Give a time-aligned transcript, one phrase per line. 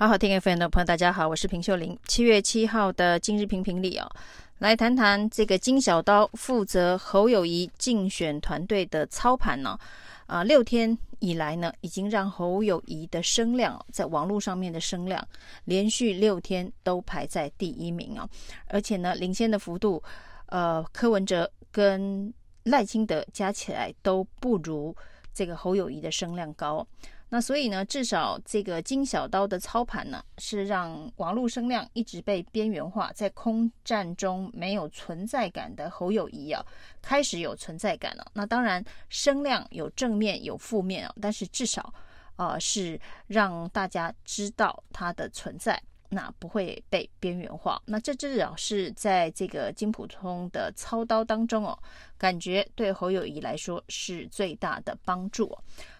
[0.00, 1.94] 好好听 FM 的朋友，大家好，我是平秀玲。
[2.08, 4.10] 七月七号的今日评评理哦，
[4.56, 9.78] 来谈谈这个金小刀负责侯友宜竞选团队的操盘呢、
[10.26, 10.36] 哦。
[10.38, 15.22] 啊、六天以来呢，已经让侯友宜的声量在网络上面的声量
[15.66, 18.26] 连续六天都排在第一名、哦，
[18.68, 20.02] 而且呢，领先的幅度，
[20.46, 22.32] 呃，柯文哲跟
[22.62, 24.96] 赖清德加起来都不如
[25.40, 26.86] 这个侯友谊的声量高。
[27.30, 36.62] 那所以呢，至少这个金小刀的操盘呢，是让网络声量一直被边缘化，在空战中没有存在感的侯友谊啊，
[37.00, 38.26] 开始有存在感了。
[38.34, 41.90] 那当然，声量有正面有负面啊，但是至少
[42.36, 45.82] 啊，是让大家知道它的存在。
[46.12, 51.78] 那不会被边缘化，那这至少是在这个金溥聪的操刀当中哦，
[52.18, 55.56] 感觉对侯友谊来说是最大的帮助。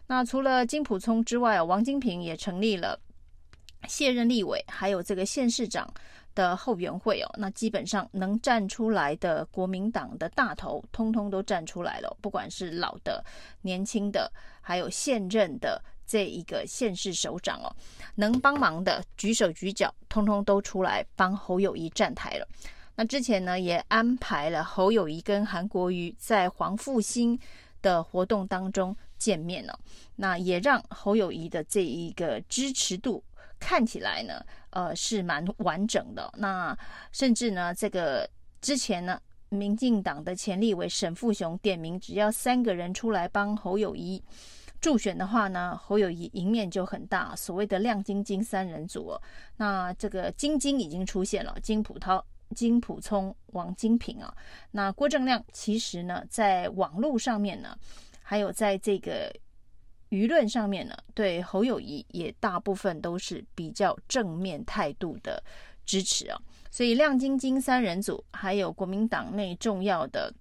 [0.09, 2.98] 那除了金溥聪之外，王金平也成立了
[3.87, 5.88] 卸任立委，还有这个县市长
[6.34, 7.30] 的后援会哦。
[7.38, 13.24] 那基本上能站出来的国民党的大头，通通都站出来了，不管是老的、
[13.62, 14.29] 年轻的，
[14.60, 15.80] 还有现任的。
[16.10, 17.70] 这一个县市首长哦，
[18.16, 22.48] 能帮忙的举手举脚，通通都出来帮侯友宜站台了。
[22.96, 27.38] 那之前呢，也安排了侯友宜跟韩国瑜在黄复兴
[27.80, 29.78] 的活动当中见面了。
[30.16, 33.22] 那也让侯友宜的这一个支持度
[33.60, 36.28] 看起来呢，呃，是蛮完整的。
[36.36, 36.76] 那
[37.12, 38.28] 甚至呢，这个
[38.60, 44.20] 之前呢，民进党的前立委沈富雄点名，只要三个人出来帮侯友宜。
[44.80, 47.36] 助选的话呢，侯友宜赢面就很大。
[47.36, 49.22] 所谓的亮晶晶三人组哦，
[49.56, 52.24] 那这个晶晶已经出现了，金普涛、
[52.56, 54.34] 金普聪、王金平啊。
[54.70, 57.76] 那郭正亮其实呢，在网络上面呢，
[58.22, 59.30] 还有在这个
[60.09, 65.42] 舆论上面呢，对侯友宜也大部分都是比较正面态度的
[65.84, 66.41] 支持啊。
[66.70, 70.32] 所以亮晶晶三人组，还有国民党内重要的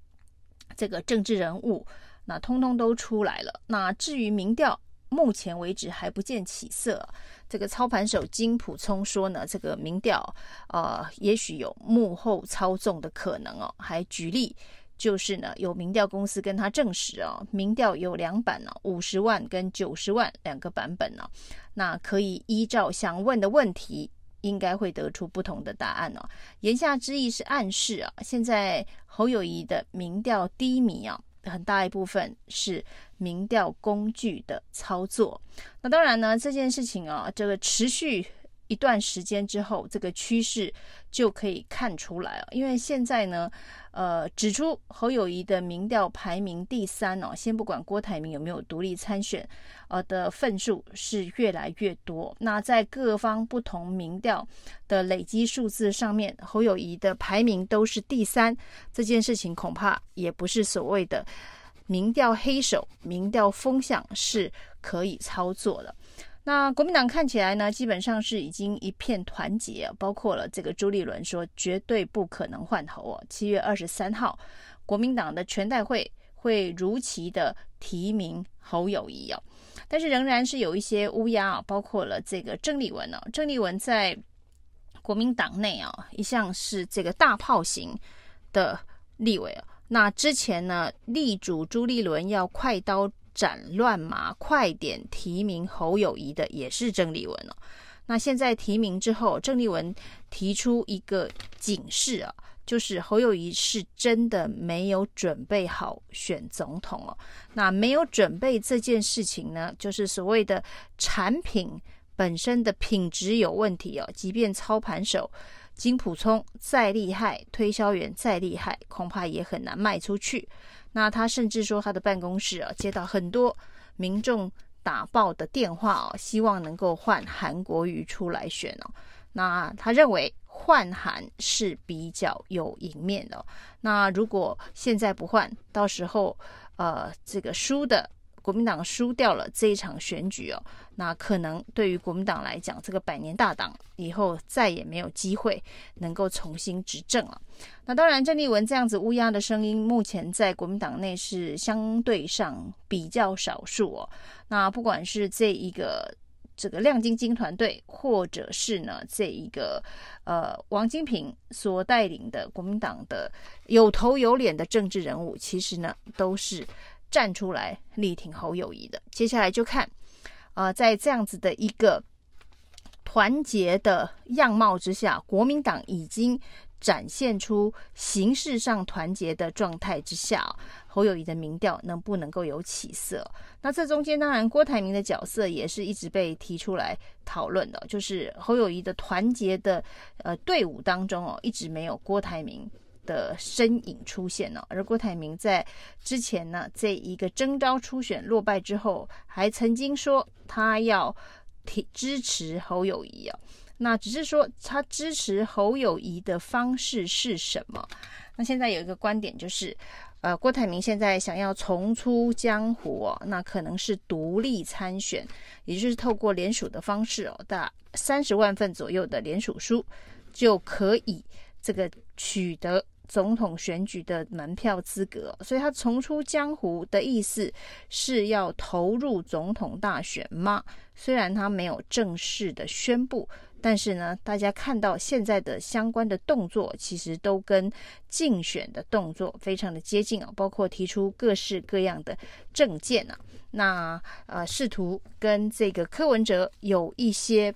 [0.77, 1.85] 这个政治人物。
[2.29, 3.59] 那通通都出来了。
[3.65, 4.79] 那至于民调，
[5.09, 7.03] 目前为止还不见起色。
[7.49, 10.23] 这个操盘手金普聪说呢，这个民调，
[10.67, 13.73] 呃，也许有幕后操纵的可能哦。
[13.79, 14.55] 还举例，
[14.95, 21.27] 就是呢，有民调公司跟他证实哦，民调有两版呢，五十万跟九十万两个版本呢。
[21.73, 24.07] 那可以依照想问的问题，
[24.41, 26.29] 应该会得出不同的答案哦。
[26.59, 31.19] 言下之意是暗示啊，现在侯友谊的民调低迷啊。
[31.43, 32.83] 很大一部分是
[33.17, 35.39] 民调工具的操作。
[35.81, 38.25] 那当然呢，这件事情啊，这个持续
[38.69, 40.71] 一段时间之后，这个趋势
[41.11, 42.47] 就可以看出来了。
[42.51, 43.49] 因为现在呢，
[43.89, 49.47] 呃，指出侯友谊的民调排名第三哦，先不管郭台铭有没有独立参选，
[49.87, 52.35] 呃的份数是越来越多。
[52.39, 54.47] 那在各方不同民调
[54.87, 58.55] 的累积数字上面，侯友谊的排名都是第三。
[58.93, 61.25] 这件事情恐怕也不是所谓的
[61.87, 65.95] 民调黑手、民调风向是可以操作的。
[66.45, 73.23] 那国民党看起来呢，基本上是已经一片团结，包括了这个朱立伦说绝对不可能换侯哦。
[73.29, 74.39] 七月二十三号，
[74.85, 79.43] 国民党的全代会会如期的提名侯友谊哦，
[79.87, 84.17] 但是仍然是有一些乌鸦啊，包括了这个郑丽文哦，郑丽文在
[85.03, 87.95] 国民党内啊一向是这个大炮型
[88.51, 88.79] 的
[89.17, 89.63] 立委哦。
[89.89, 93.11] 那之前呢，力主朱立伦要快刀。
[93.39, 97.55] 斩乱麻，快点提名侯友宜的也是郑丽文哦。
[98.07, 99.95] 那现在提名之后，郑丽文
[100.29, 102.33] 提出一个警示啊，
[102.65, 107.17] 就是侯友宜是真的没有准备好选总统哦。
[107.53, 110.61] 那没有准备这件事情呢，就是所谓的
[110.97, 111.79] 产品
[112.17, 114.09] 本身的品质有问题哦。
[114.13, 115.31] 即便操盘手
[115.75, 120.49] 金普聪再厉害，推销员再厉害，恐怕也很难卖出去。
[120.91, 123.55] 那他甚至说，他的办公室啊，接到很多
[123.95, 124.51] 民众
[124.81, 128.91] 打报的电话哦，希望能够换韩国瑜出来选哦。
[129.33, 133.45] 那他认为换韩是比较有赢面的。
[133.81, 136.37] 那如果现在不换，到时候
[136.77, 138.09] 呃，这个输的。
[138.41, 140.61] 国民党输掉了这一场选举哦，
[140.95, 145.61] 那可能对于国民党来讲，这个百年大党以后再也没有机会
[145.95, 147.41] 能够重新执政了。
[147.85, 154.09] 那当然，郑丽文这样子乌鸦的声音，目前在国民党内是相对上比较少数哦。
[154.47, 156.13] 那不管是这一个
[156.55, 159.83] 这个亮晶晶团队，或者是呢这一个
[160.23, 163.31] 呃王金平所带领的国民党的
[163.67, 166.65] 有头有脸的政治人物，其实呢都是。
[167.11, 169.83] 站出来力挺侯友谊的，接下来就看，
[170.53, 172.03] 啊、呃，在这样子的一个
[173.03, 176.39] 团结的样貌之下，国民党已经
[176.79, 180.55] 展现出形式上团结的状态之下，
[180.87, 183.29] 侯友谊的民调能不能够有起色？
[183.61, 189.83] 那这中间当然郭台铭的角色也是一直被提出来讨论的，就是侯友谊的团结的
[190.17, 192.69] 呃队伍当中哦，一直没有郭台铭
[193.09, 194.63] 的身影出现呢。
[194.69, 195.65] 而郭台铭在
[195.99, 201.15] 之前呢，这一个征召初选落败之后，还曾经说他要
[201.65, 203.39] 提支持侯友谊啊。
[203.77, 207.83] 那只是说他支持侯友谊的方式是什么？
[208.35, 209.75] 那现在有一个观点就是，
[210.21, 215.25] 呃，郭台铭现在想要重出江湖哦，那可能是独立参选，
[215.65, 219.83] 也就是透过联署的方式哦，大三十万份左右的联署书
[220.31, 221.23] 就可以
[221.61, 225.37] 这个取得总统选举的门票资格。
[225.41, 227.51] 所以他重出江湖的意思
[227.89, 230.63] 是要投入总统大选吗？
[230.95, 233.27] 虽然他没有正式的宣布。
[233.61, 237.69] 但是呢，大家看到现在的相关的动作，其实都跟
[238.07, 242.17] 竞选的动作非常的接近啊，包括提出各式各样的
[242.53, 243.19] 政见啊，
[243.51, 247.53] 那呃试图跟这个柯文哲有一些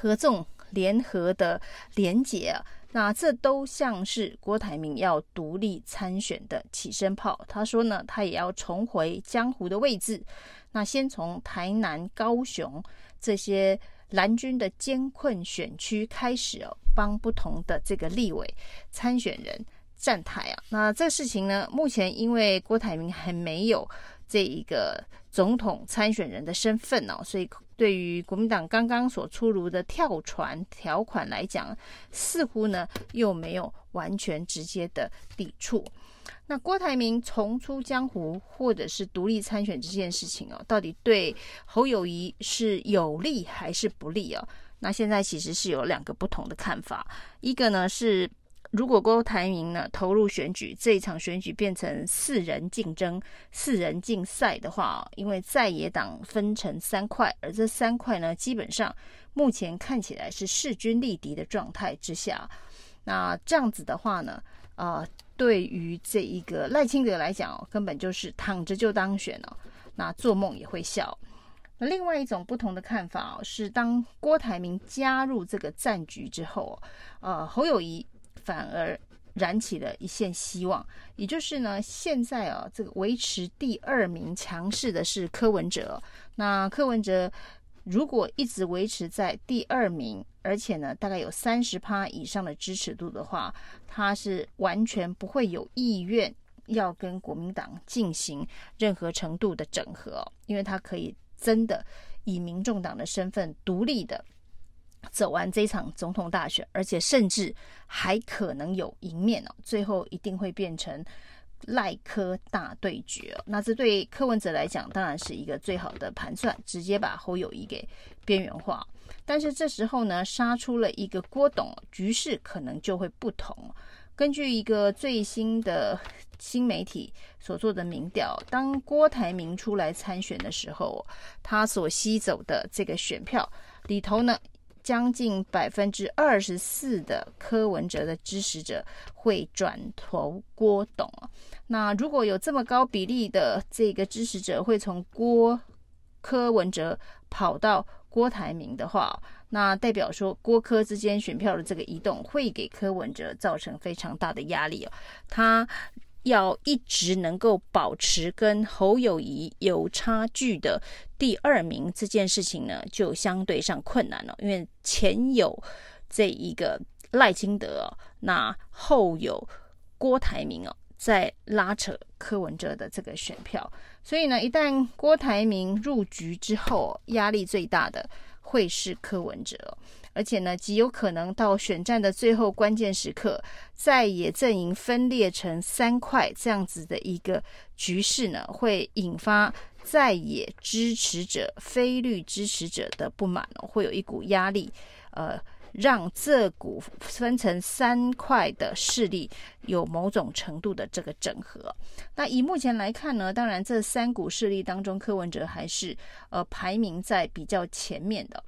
[0.00, 1.60] 合纵联合的
[1.96, 7.38] 连结啊，那这都像是郭台铭要独立参选的起身炮。
[7.48, 10.22] 他说呢，他也要重回江湖的位置，
[10.70, 12.82] 那先从台南、高雄
[13.20, 13.78] 这些。
[14.12, 18.46] 蓝军的艰困选区开始哦，帮不同的这个立委
[18.90, 19.64] 参选人
[19.96, 20.62] 站台啊。
[20.68, 23.88] 那这事情呢，目前因为郭台铭还没有
[24.32, 24.98] 这一个
[25.30, 27.46] 总统参选人的身份哦，所以
[27.76, 31.76] 对于国民党刚刚所出炉的跳船条款来讲，
[32.10, 35.84] 似乎呢又没有完全直接的抵触。
[36.46, 41.36] 那郭台铭重出江湖，或者是独立参选这件事情哦，到底对
[41.66, 44.48] 侯友宜是有利还是不利哦？
[44.78, 47.06] 那现在其实是有两个不同的看法。
[47.40, 48.30] 一个呢是，
[48.72, 53.22] 如果郭台铭呢投入选举，这一场选举变成四人竞争、
[53.52, 58.94] 四人竞赛的话，因为在野党分成三块，而这三块呢，基本上
[59.32, 62.50] 目前看起来是势均力敌的状态之下，
[63.04, 64.42] 那这样子的话呢，
[64.74, 65.06] 啊、呃。
[65.34, 69.56] 对于这一个赖清德来讲哦，根本就是躺着就当选哦，
[69.96, 71.18] 那做梦也会笑。
[71.78, 76.80] 那另外一种不同的看法哦，是当郭台铭加入这个战局之后，
[77.18, 78.06] 呃，侯友谊
[78.44, 78.98] 反而
[79.34, 80.86] 燃起了一线希望。
[81.16, 86.02] 也就是呢，现在啊，这个维持第二名强势的是柯文哲。
[86.36, 87.30] 那柯文哲
[87.84, 93.54] 如果一直维持在第二名，而且呢，大概有三十趴以上的支持度的话，
[93.86, 96.32] 他是完全不会有意愿
[96.66, 98.46] 要跟国民党进行
[98.78, 101.84] 任何程度的整合，因为他可以真的
[102.24, 104.24] 以民众党的身份独立的
[105.10, 107.54] 走完这场总统大选，而且甚至
[107.86, 111.04] 还可能有赢面哦，最后一定会变成
[111.66, 113.42] 赖柯大对决哦。
[113.46, 117.86] 那这对柯文哲来讲，当然是一个最好的盘算，直接把侯友谊给
[118.24, 118.86] 边缘化。
[119.24, 123.56] 但是这时候呢，杀出了一个郭董，局势可能就会不同。
[124.14, 125.98] 根据一个最新的
[126.38, 131.04] 新媒体所做的民调，当郭台铭出来参选的时候，
[131.42, 133.50] 他所吸走的这个选票
[133.84, 134.38] 里头呢，
[134.82, 141.10] 将近百分之二十四的柯文哲的支持者会转投郭董。
[141.68, 145.58] 那如果有这么高比例的这个支持者会从郭
[146.20, 146.98] 柯文哲
[147.30, 154.92] 跑到郭台铭的话，那代表说郭柯之间选票的这个移动会给柯文哲造成非常大的压力哦。
[155.28, 155.66] 他
[156.24, 160.80] 要一直能够保持跟侯友宜有差距的
[161.18, 165.62] 第二名这件事情呢，就相对上困难了，因为前有
[166.08, 166.80] 这一个
[167.12, 169.48] 赖清德，那后有
[169.98, 173.72] 郭台铭哦，在拉扯柯文哲的这个选票。
[174.04, 178.08] 所以呢，一旦郭台铭入局之后，压力最大的
[178.40, 179.56] 会是柯文哲，
[180.12, 183.42] 而且呢，极有可能到选战的最后关键时刻，
[183.74, 187.42] 在野阵营分裂成三块这样子的一个
[187.76, 189.52] 局势呢，会引发
[189.82, 194.72] 在野支持者、非绿支持者的不满哦，会有一股压力，
[195.12, 195.40] 呃。
[195.72, 199.30] 让这股分成三块的势力
[199.62, 201.74] 有某种程度的这个整合。
[202.14, 205.96] 那以目前来看呢，当然这三股势力当中，柯文哲还是
[206.28, 208.44] 呃排名在比较前面的。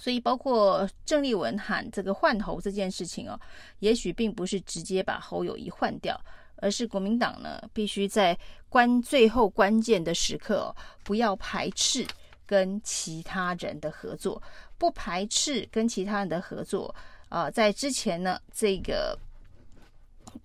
[0.00, 3.38] 所以包括郑丽文喊这个换侯这件事情哦，
[3.80, 6.20] 也许并不是直接把侯友谊换掉，
[6.56, 8.38] 而是国民党呢必须在
[8.68, 12.06] 关最后关键的时刻哦，不要排斥
[12.46, 14.42] 跟其他人的合作。
[14.78, 16.94] 不排斥跟其他人的合作。
[17.30, 19.18] 呃，在之前呢，这个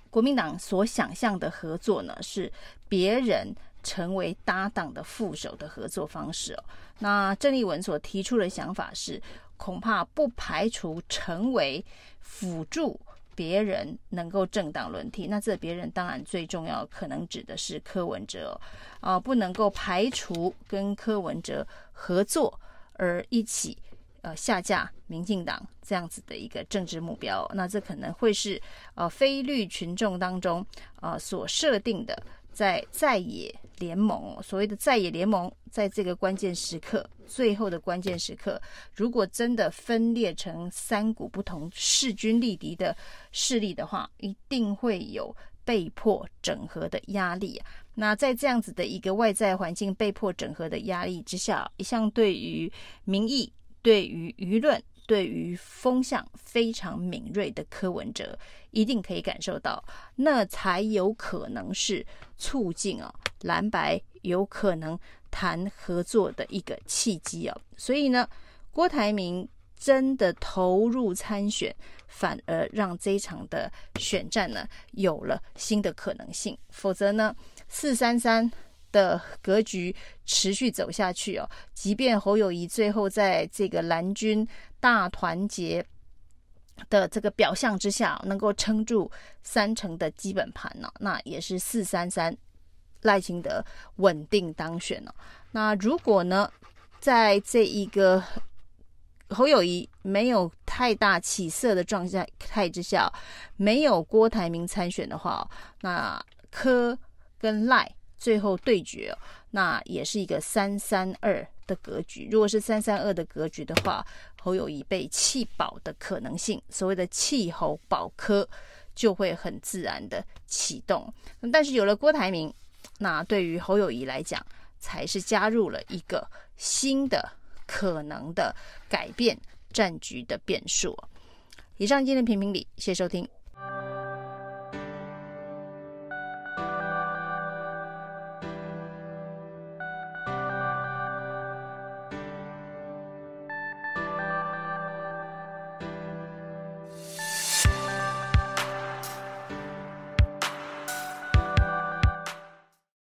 [0.10, 2.50] 国民党所想象的合作呢，是
[2.88, 6.63] 别人成为搭档的副手的合作方式哦。
[7.00, 9.21] 那郑丽文所提出的想法是，
[9.57, 11.83] 恐怕不排除成为
[12.19, 13.00] 辅助
[13.33, 15.27] 别人能够政党轮替。
[15.27, 18.59] 那这别人当然最重要，可能指的是柯文哲
[19.00, 22.59] 啊，不能够排除跟柯文哲合作
[22.93, 23.77] 而一起。
[24.23, 28.61] 呃，下架民进党这样子的一个政治目标，那这可能会是
[28.93, 30.63] 呃非绿群众当中
[31.00, 32.15] 呃所设定的
[32.51, 38.62] 在在野联盟，所谓的在野联盟，在这个关键时刻，最后的关键时刻，
[38.93, 42.96] 如果真的分裂成三股不同势均力敌的
[43.31, 47.65] 势力的话，一定会有被迫整合的压力啊。
[47.96, 52.72] 那在这样子的一个外在环境被迫整合的压力之下，一向对于
[53.05, 53.51] 民意。
[53.84, 54.79] 对于舆论、
[55.12, 58.39] 对于风向非常敏锐的柯文哲，
[58.70, 59.84] 一定可以感受到，
[60.15, 62.06] 那才有可能是
[62.38, 64.98] 促进啊蓝白有可能
[65.30, 67.58] 谈合作的一个契机啊。
[67.75, 68.25] 所以呢，
[68.72, 71.75] 郭台铭真的投入参选，
[72.08, 76.58] 反而让这一场的选战呢有了新的可能性。
[76.70, 77.36] 否则呢，
[77.68, 78.50] 四三三。
[78.91, 79.95] 的格局
[80.25, 84.48] 持续走下去哦，即便侯友谊最后在这个蓝军
[84.79, 85.86] 大团结
[86.89, 89.10] 的这个表象之下，能够撑住
[89.43, 92.36] 三成的基本盘呢，那也是四三三
[93.01, 93.63] 赖清德
[93.98, 95.13] 稳定当选了。
[95.51, 96.51] 那如果呢，
[97.00, 98.24] 在这一个
[99.29, 102.07] 侯友谊没有太大起色的状
[102.39, 103.12] 态之下，
[103.55, 105.50] 没有郭台铭参选的话，
[105.81, 106.98] 那柯
[107.38, 107.89] 跟赖。
[108.21, 109.11] 最后对决，
[109.49, 112.29] 那也是一个三三二的格局。
[112.31, 114.05] 如果是三三二的格局的话，
[114.39, 118.47] 侯友谊被弃保的可能性，所谓的弃侯保科，
[118.93, 121.11] 就会很自然的启动。
[121.51, 122.53] 但是有了郭台铭，
[122.99, 124.45] 那对于侯友谊来讲，
[124.77, 127.27] 才是加入了一个新的
[127.65, 128.55] 可能的
[128.87, 129.35] 改变
[129.73, 130.95] 战局的变数。
[131.77, 133.27] 以上今天评评理，谢谢收听。